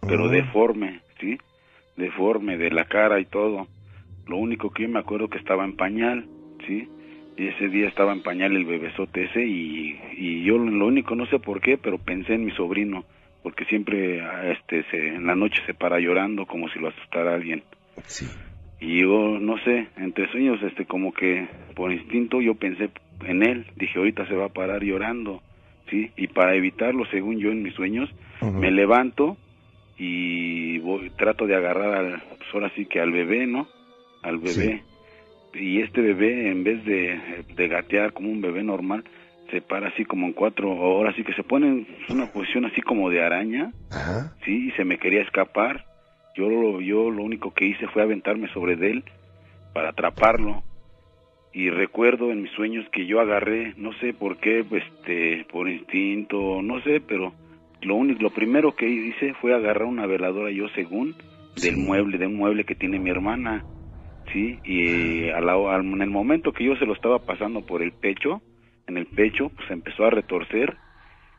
pero 0.07 0.29
deforme, 0.29 1.01
¿sí? 1.21 1.38
Deforme 1.97 2.57
de 2.57 2.71
la 2.71 2.85
cara 2.85 3.21
y 3.21 3.25
todo. 3.25 3.69
Lo 4.27 4.37
único 4.37 4.71
que 4.71 4.85
yo 4.85 4.88
me 4.88 4.99
acuerdo 4.99 5.29
que 5.29 5.38
estaba 5.38 5.65
en 5.65 5.77
pañal, 5.77 6.27
¿sí? 6.67 6.88
Y 7.37 7.49
ese 7.49 7.69
día 7.69 7.88
estaba 7.88 8.12
en 8.12 8.23
pañal 8.23 8.55
el 8.55 8.65
bebesote 8.65 9.25
ese 9.25 9.45
y, 9.45 9.99
y 10.17 10.45
yo 10.45 10.59
lo 10.59 10.87
único, 10.87 11.15
no 11.15 11.27
sé 11.27 11.38
por 11.38 11.61
qué, 11.61 11.79
pero 11.79 11.99
pensé 11.99 12.35
en 12.35 12.45
mi 12.45 12.53
sobrino, 12.53 13.05
porque 13.43 13.65
siempre 13.65 14.23
este 14.53 14.85
se, 14.91 15.09
en 15.09 15.27
la 15.27 15.35
noche 15.35 15.62
se 15.67 15.75
para 15.75 15.99
llorando 15.99 16.47
como 16.47 16.69
si 16.69 16.79
lo 16.79 16.88
asustara 16.88 17.35
alguien. 17.35 17.62
Sí. 18.05 18.27
Y 18.81 19.01
yo, 19.01 19.38
no 19.38 19.57
sé, 19.59 19.88
entre 19.97 20.31
sueños, 20.31 20.61
este, 20.62 20.85
como 20.85 21.12
que 21.12 21.47
por 21.75 21.93
instinto 21.93 22.41
yo 22.41 22.57
pensé 22.57 22.91
en 23.25 23.43
él, 23.45 23.67
dije, 23.77 23.99
ahorita 23.99 24.27
se 24.27 24.35
va 24.35 24.47
a 24.47 24.53
parar 24.53 24.83
llorando, 24.83 25.41
¿sí? 25.88 26.11
Y 26.17 26.27
para 26.27 26.57
evitarlo, 26.57 27.07
según 27.07 27.38
yo 27.38 27.51
en 27.51 27.62
mis 27.62 27.75
sueños, 27.75 28.11
me 28.41 28.73
levanto 28.73 29.37
y 29.98 30.78
voy, 30.78 31.11
trato 31.11 31.46
de 31.46 31.57
agarrar 31.57 31.94
al, 31.94 32.22
pues 32.28 32.48
ahora 32.55 32.70
sí 32.74 32.87
que 32.87 33.00
al 33.00 33.12
bebé, 33.12 33.46
¿no? 33.46 33.68
Al 34.22 34.38
bebé. 34.38 34.83
Y 35.55 35.81
este 35.83 36.00
bebé, 36.00 36.50
en 36.50 36.64
vez 36.64 36.85
de, 36.85 37.44
de 37.55 37.68
gatear 37.68 38.12
como 38.12 38.31
un 38.31 38.40
bebé 38.40 38.62
normal, 38.62 39.05
se 39.50 39.61
para 39.61 39.88
así 39.88 40.05
como 40.05 40.26
en 40.26 40.33
cuatro 40.33 40.70
horas, 40.72 41.12
así 41.12 41.24
que 41.24 41.35
se 41.35 41.42
pone 41.42 41.68
en 41.68 41.87
una 42.09 42.26
posición 42.26 42.64
así 42.64 42.81
como 42.81 43.11
de 43.11 43.22
araña, 43.22 43.70
sí, 44.44 44.68
y 44.68 44.70
se 44.72 44.85
me 44.85 44.98
quería 44.98 45.20
escapar. 45.22 45.85
Yo 46.35 46.48
lo, 46.48 46.81
yo 46.81 47.11
lo 47.11 47.22
único 47.22 47.52
que 47.52 47.66
hice 47.66 47.87
fue 47.88 48.02
aventarme 48.02 48.48
sobre 48.55 48.76
de 48.76 48.90
él 48.92 49.05
para 49.74 49.90
atraparlo. 49.90 50.62
Y 51.52 51.68
recuerdo 51.68 52.33
en 52.33 52.40
mis 52.40 52.50
sueños 52.52 52.88
que 52.90 53.05
yo 53.05 53.20
agarré, 53.20 53.74
no 53.76 53.92
sé 53.98 54.14
por 54.14 54.38
qué, 54.38 54.64
este, 54.70 55.44
por 55.52 55.68
instinto, 55.68 56.62
no 56.62 56.81
sé, 56.81 57.02
pero 57.07 57.35
lo 57.83 57.97
único, 57.97 58.23
lo 58.23 58.31
primero 58.31 58.75
que 58.75 58.88
hice 58.88 59.35
fue 59.35 59.55
agarrar 59.55 59.85
una 59.85 60.07
veladora 60.07 60.51
yo 60.51 60.68
según 60.71 61.14
del 61.57 61.77
mueble, 61.77 62.18
de 62.18 62.27
un 62.27 62.37
mueble 62.37 62.64
que 62.64 62.75
tiene 62.75 62.99
mi 62.99 63.11
hermana, 63.11 63.64
sí, 64.33 64.59
y 64.64 65.29
al, 65.29 65.49
en 65.49 66.03
el 66.03 66.11
momento 66.11 66.53
que 66.53 66.64
yo 66.64 66.77
se 66.77 66.87
lo 66.87 66.95
estaba 66.95 67.18
pasando 67.21 67.61
por 67.66 67.83
el 67.83 67.92
pecho, 67.92 68.40
en 68.87 68.97
el 68.97 69.07
pecho, 69.07 69.51
pues 69.51 69.71
empezó 69.71 70.05
a 70.05 70.11
retorcer 70.11 70.77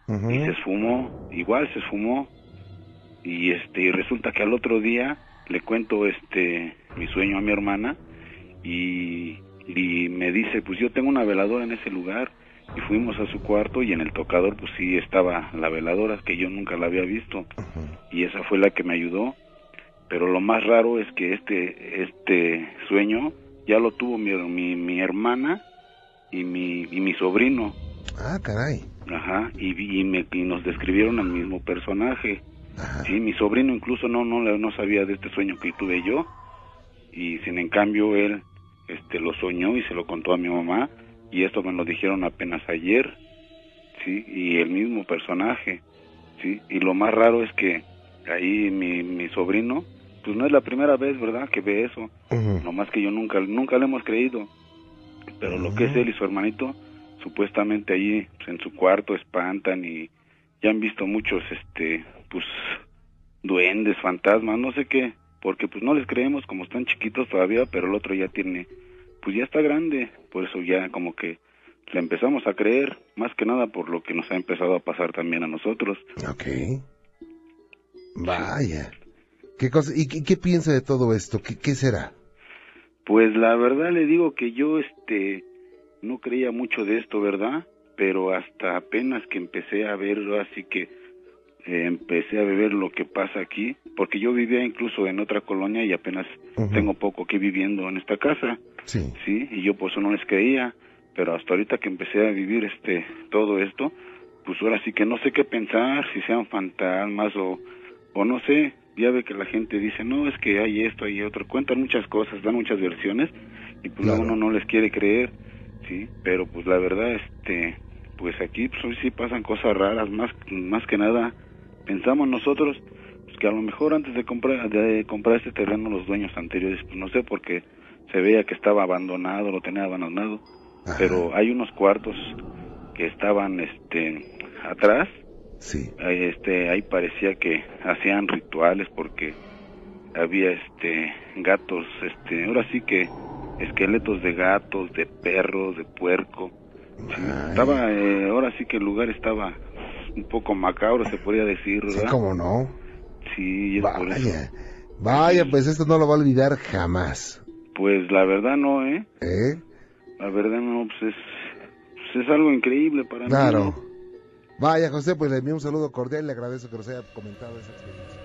y 0.07 0.37
se 0.39 0.51
esfumó, 0.51 1.29
igual 1.31 1.71
se 1.73 1.79
esfumó. 1.79 2.27
Y 3.23 3.51
este 3.51 3.83
y 3.83 3.91
resulta 3.91 4.33
que 4.33 4.43
al 4.43 4.53
otro 4.53 4.81
día 4.81 5.17
le 5.47 5.61
cuento 5.61 6.05
este 6.05 6.75
mi 6.97 7.07
sueño 7.07 7.37
a 7.37 7.41
mi 7.41 7.53
hermana 7.53 7.95
y, 8.63 9.39
y 9.65 10.09
me 10.09 10.31
dice 10.33 10.61
pues 10.61 10.77
yo 10.77 10.91
tengo 10.91 11.07
una 11.07 11.23
veladora 11.23 11.63
en 11.63 11.71
ese 11.71 11.89
lugar 11.89 12.31
y 12.75 12.81
fuimos 12.81 13.17
a 13.19 13.27
su 13.31 13.39
cuarto 13.41 13.83
y 13.83 13.93
en 13.93 14.01
el 14.01 14.11
tocador 14.13 14.55
pues 14.55 14.71
sí 14.77 14.97
estaba 14.97 15.51
la 15.53 15.69
veladora 15.69 16.19
que 16.25 16.37
yo 16.37 16.49
nunca 16.49 16.75
la 16.77 16.87
había 16.87 17.03
visto. 17.03 17.45
Y 18.11 18.23
esa 18.23 18.43
fue 18.43 18.57
la 18.57 18.71
que 18.71 18.83
me 18.83 18.95
ayudó. 18.95 19.35
Pero 20.09 20.27
lo 20.27 20.41
más 20.41 20.63
raro 20.63 20.99
es 20.99 21.11
que 21.13 21.33
este 21.33 22.03
este 22.03 22.67
sueño 22.87 23.31
ya 23.67 23.79
lo 23.79 23.91
tuvo 23.91 24.17
mi, 24.17 24.75
mi, 24.75 24.99
hermana 24.99 25.61
y 26.31 26.43
mi, 26.43 26.83
y 26.91 26.99
mi 26.99 27.13
sobrino. 27.13 27.73
Ah 28.17 28.39
caray. 28.43 28.81
Ajá 29.11 29.51
y, 29.57 29.99
y, 29.99 30.03
me, 30.03 30.25
y 30.31 30.43
nos 30.43 30.63
describieron 30.63 31.19
al 31.19 31.27
mismo 31.29 31.61
personaje. 31.63 32.41
Sí 33.05 33.19
mi 33.19 33.33
sobrino 33.33 33.73
incluso 33.73 34.07
no 34.07 34.25
no 34.25 34.39
no 34.41 34.71
sabía 34.71 35.05
de 35.05 35.13
este 35.13 35.29
sueño 35.29 35.57
que 35.57 35.71
tuve 35.73 36.01
yo. 36.03 36.25
Y 37.11 37.37
sin 37.39 37.59
en 37.59 37.69
cambio 37.69 38.15
él 38.15 38.41
este 38.87 39.19
lo 39.19 39.33
soñó 39.35 39.77
y 39.77 39.83
se 39.83 39.93
lo 39.93 40.05
contó 40.05 40.33
a 40.33 40.37
mi 40.37 40.49
mamá 40.49 40.89
y 41.33 41.43
esto 41.43 41.63
me 41.63 41.73
lo 41.73 41.83
dijeron 41.83 42.23
apenas 42.23 42.61
ayer, 42.69 43.17
¿sí? 44.05 44.23
Y 44.27 44.57
el 44.57 44.69
mismo 44.69 45.03
personaje, 45.03 45.81
¿sí? 46.41 46.61
Y 46.69 46.79
lo 46.79 46.93
más 46.93 47.11
raro 47.11 47.43
es 47.43 47.51
que 47.53 47.81
ahí 48.31 48.69
mi, 48.69 49.01
mi 49.01 49.27
sobrino, 49.29 49.83
pues 50.23 50.37
no 50.37 50.45
es 50.45 50.51
la 50.51 50.61
primera 50.61 50.95
vez, 50.95 51.19
¿verdad?, 51.19 51.49
que 51.49 51.61
ve 51.61 51.85
eso, 51.85 52.11
no 52.63 52.71
más 52.71 52.89
que 52.91 53.01
yo 53.01 53.09
nunca, 53.09 53.39
nunca 53.39 53.79
le 53.79 53.85
hemos 53.85 54.03
creído, 54.03 54.47
pero 55.39 55.57
lo 55.57 55.73
que 55.73 55.85
es 55.85 55.95
él 55.95 56.09
y 56.09 56.13
su 56.13 56.23
hermanito, 56.23 56.75
supuestamente 57.23 57.93
allí 57.93 58.27
pues, 58.37 58.49
en 58.49 58.59
su 58.59 58.71
cuarto 58.75 59.15
espantan 59.15 59.83
y 59.83 60.11
ya 60.61 60.69
han 60.69 60.79
visto 60.79 61.07
muchos, 61.07 61.41
este, 61.51 62.05
pues, 62.29 62.45
duendes, 63.41 63.97
fantasmas, 64.01 64.59
no 64.59 64.71
sé 64.73 64.85
qué, 64.85 65.13
porque 65.41 65.67
pues 65.67 65.83
no 65.83 65.95
les 65.95 66.05
creemos 66.05 66.45
como 66.45 66.63
están 66.63 66.85
chiquitos 66.85 67.27
todavía, 67.27 67.65
pero 67.65 67.87
el 67.87 67.95
otro 67.95 68.13
ya 68.13 68.27
tiene 68.27 68.67
pues 69.23 69.37
ya 69.37 69.43
está 69.45 69.61
grande, 69.61 70.09
por 70.33 70.43
eso 70.43 70.59
ya 70.61 70.89
como 70.89 71.13
que 71.13 71.37
le 71.93 71.99
empezamos 71.99 72.45
a 72.47 72.55
creer, 72.55 72.97
más 73.15 73.31
que 73.35 73.45
nada 73.45 73.67
por 73.67 73.87
lo 73.87 74.01
que 74.01 74.15
nos 74.15 74.29
ha 74.31 74.35
empezado 74.35 74.75
a 74.75 74.79
pasar 74.79 75.13
también 75.13 75.43
a 75.43 75.47
nosotros. 75.47 75.97
Ok. 76.27 76.81
Vaya. 78.15 78.91
¿Qué 79.59 79.69
cosa, 79.69 79.93
y 79.95 80.07
qué, 80.07 80.35
piensa 80.35 80.73
de 80.73 80.81
todo 80.81 81.13
esto? 81.13 81.39
¿Qué, 81.41 81.55
¿Qué, 81.55 81.75
será? 81.75 82.11
Pues 83.05 83.35
la 83.35 83.55
verdad 83.55 83.91
le 83.91 84.07
digo 84.07 84.33
que 84.33 84.53
yo 84.53 84.79
este 84.79 85.43
no 86.01 86.17
creía 86.17 86.51
mucho 86.51 86.83
de 86.83 86.97
esto, 86.97 87.21
¿verdad? 87.21 87.67
Pero 87.95 88.33
hasta 88.33 88.75
apenas 88.75 89.21
que 89.27 89.37
empecé 89.37 89.87
a 89.87 89.95
verlo 89.95 90.41
así 90.41 90.63
que 90.63 90.89
eh, 91.65 91.85
empecé 91.85 92.39
a 92.39 92.43
ver 92.43 92.73
lo 92.73 92.89
que 92.89 93.05
pasa 93.05 93.39
aquí, 93.39 93.77
porque 93.95 94.19
yo 94.19 94.33
vivía 94.33 94.63
incluso 94.65 95.05
en 95.05 95.19
otra 95.19 95.41
colonia 95.41 95.85
y 95.85 95.93
apenas 95.93 96.25
tengo 96.73 96.93
poco 96.95 97.23
aquí 97.23 97.37
viviendo 97.37 97.87
en 97.87 97.97
esta 97.97 98.17
casa, 98.17 98.57
sí. 98.85 99.13
sí, 99.25 99.47
y 99.51 99.63
yo 99.63 99.75
por 99.75 99.91
eso 99.91 100.01
no 100.01 100.11
les 100.11 100.25
creía, 100.25 100.73
pero 101.15 101.35
hasta 101.35 101.53
ahorita 101.53 101.77
que 101.77 101.89
empecé 101.89 102.27
a 102.27 102.31
vivir 102.31 102.65
este 102.65 103.05
todo 103.29 103.59
esto, 103.59 103.91
pues 104.45 104.61
ahora 104.61 104.81
sí 104.83 104.93
que 104.93 105.05
no 105.05 105.17
sé 105.19 105.31
qué 105.31 105.43
pensar, 105.43 106.05
si 106.13 106.21
sean 106.21 106.45
fantasmas 106.47 107.35
o, 107.35 107.59
o 108.13 108.25
no 108.25 108.39
sé, 108.41 108.73
ya 108.97 109.11
ve 109.11 109.23
que 109.23 109.33
la 109.33 109.45
gente 109.45 109.79
dice, 109.79 110.03
no, 110.03 110.27
es 110.27 110.37
que 110.39 110.59
hay 110.59 110.81
esto, 110.81 111.05
hay 111.05 111.21
otro, 111.21 111.47
cuentan 111.47 111.79
muchas 111.79 112.07
cosas, 112.07 112.41
dan 112.43 112.55
muchas 112.55 112.79
versiones 112.79 113.29
y 113.83 113.89
pues 113.89 114.07
uno 114.09 114.35
no 114.35 114.51
les 114.51 114.65
quiere 114.65 114.91
creer, 114.91 115.31
sí, 115.87 116.07
pero 116.23 116.45
pues 116.45 116.65
la 116.65 116.77
verdad, 116.77 117.13
este, 117.15 117.77
pues 118.17 118.39
aquí 118.41 118.69
pues 118.69 118.83
hoy 118.85 118.97
sí 119.01 119.11
pasan 119.11 119.43
cosas 119.43 119.75
raras, 119.75 120.09
más, 120.09 120.31
más 120.49 120.85
que 120.87 120.97
nada 120.97 121.33
pensamos 121.85 122.27
nosotros 122.27 122.77
pues, 123.25 123.37
que 123.37 123.47
a 123.47 123.51
lo 123.51 123.61
mejor 123.61 123.93
antes 123.93 124.13
de 124.13 124.23
comprar, 124.23 124.69
de 124.69 125.05
comprar 125.05 125.37
este 125.37 125.51
terreno 125.51 125.89
los 125.89 126.07
dueños 126.07 126.31
anteriores, 126.35 126.79
pues 126.83 126.95
no 126.95 127.09
sé, 127.09 127.23
porque 127.23 127.63
se 128.11 128.21
veía 128.21 128.43
que 128.43 128.53
estaba 128.53 128.83
abandonado, 128.83 129.51
lo 129.51 129.61
tenía 129.61 129.83
abandonado, 129.83 130.39
pero 130.97 131.35
hay 131.35 131.49
unos 131.49 131.71
cuartos 131.71 132.15
que 132.93 133.07
estaban 133.07 133.59
este 133.59 134.25
atrás. 134.63 135.07
Sí. 135.59 135.89
Este 135.97 136.69
ahí 136.69 136.81
parecía 136.81 137.35
que 137.35 137.63
hacían 137.83 138.27
rituales 138.27 138.87
porque 138.95 139.33
había 140.13 140.51
este 140.51 141.13
gatos 141.37 141.85
este 142.01 142.45
ahora 142.45 142.67
sí 142.71 142.81
que 142.81 143.07
esqueletos 143.59 144.21
de 144.21 144.33
gatos 144.33 144.91
de 144.93 145.05
perros 145.05 145.77
de 145.77 145.85
puerco. 145.85 146.51
Estaba 147.49 147.91
eh, 147.91 148.29
ahora 148.29 148.55
sí 148.57 148.65
que 148.65 148.77
el 148.77 148.83
lugar 148.83 149.09
estaba 149.09 149.57
un 150.15 150.23
poco 150.25 150.53
macabro 150.53 151.05
se 151.05 151.17
podría 151.17 151.45
decir 151.45 151.81
¿verdad? 151.81 152.01
sí 152.01 152.07
cómo 152.09 152.33
no. 152.35 152.69
Sí 153.35 153.79
vaya 153.79 154.51
vaya 154.99 155.45
pues 155.49 155.65
esto 155.67 155.85
no 155.85 155.97
lo 155.97 156.07
va 156.07 156.15
a 156.15 156.19
olvidar 156.19 156.57
jamás 156.57 157.42
pues 157.75 158.11
la 158.11 158.25
verdad 158.25 158.57
no 158.57 158.85
eh 158.85 159.05
eh 159.21 159.61
la 160.19 160.29
verdad 160.29 160.59
no 160.59 160.87
pues 160.87 161.13
es 161.13 161.15
pues 162.13 162.25
es 162.25 162.31
algo 162.31 162.51
increíble 162.51 163.05
para 163.05 163.25
mí. 163.25 163.29
Claro. 163.29 163.73
Vaya, 164.59 164.89
José, 164.89 165.15
pues 165.15 165.31
le 165.31 165.37
envío 165.37 165.55
un 165.55 165.59
saludo 165.59 165.91
cordial 165.91 166.23
y 166.23 166.27
le 166.27 166.33
agradezco 166.33 166.69
que 166.69 166.77
nos 166.77 166.87
haya 166.87 167.01
comentado 167.13 167.59
esa 167.59 167.71
experiencia. 167.71 168.21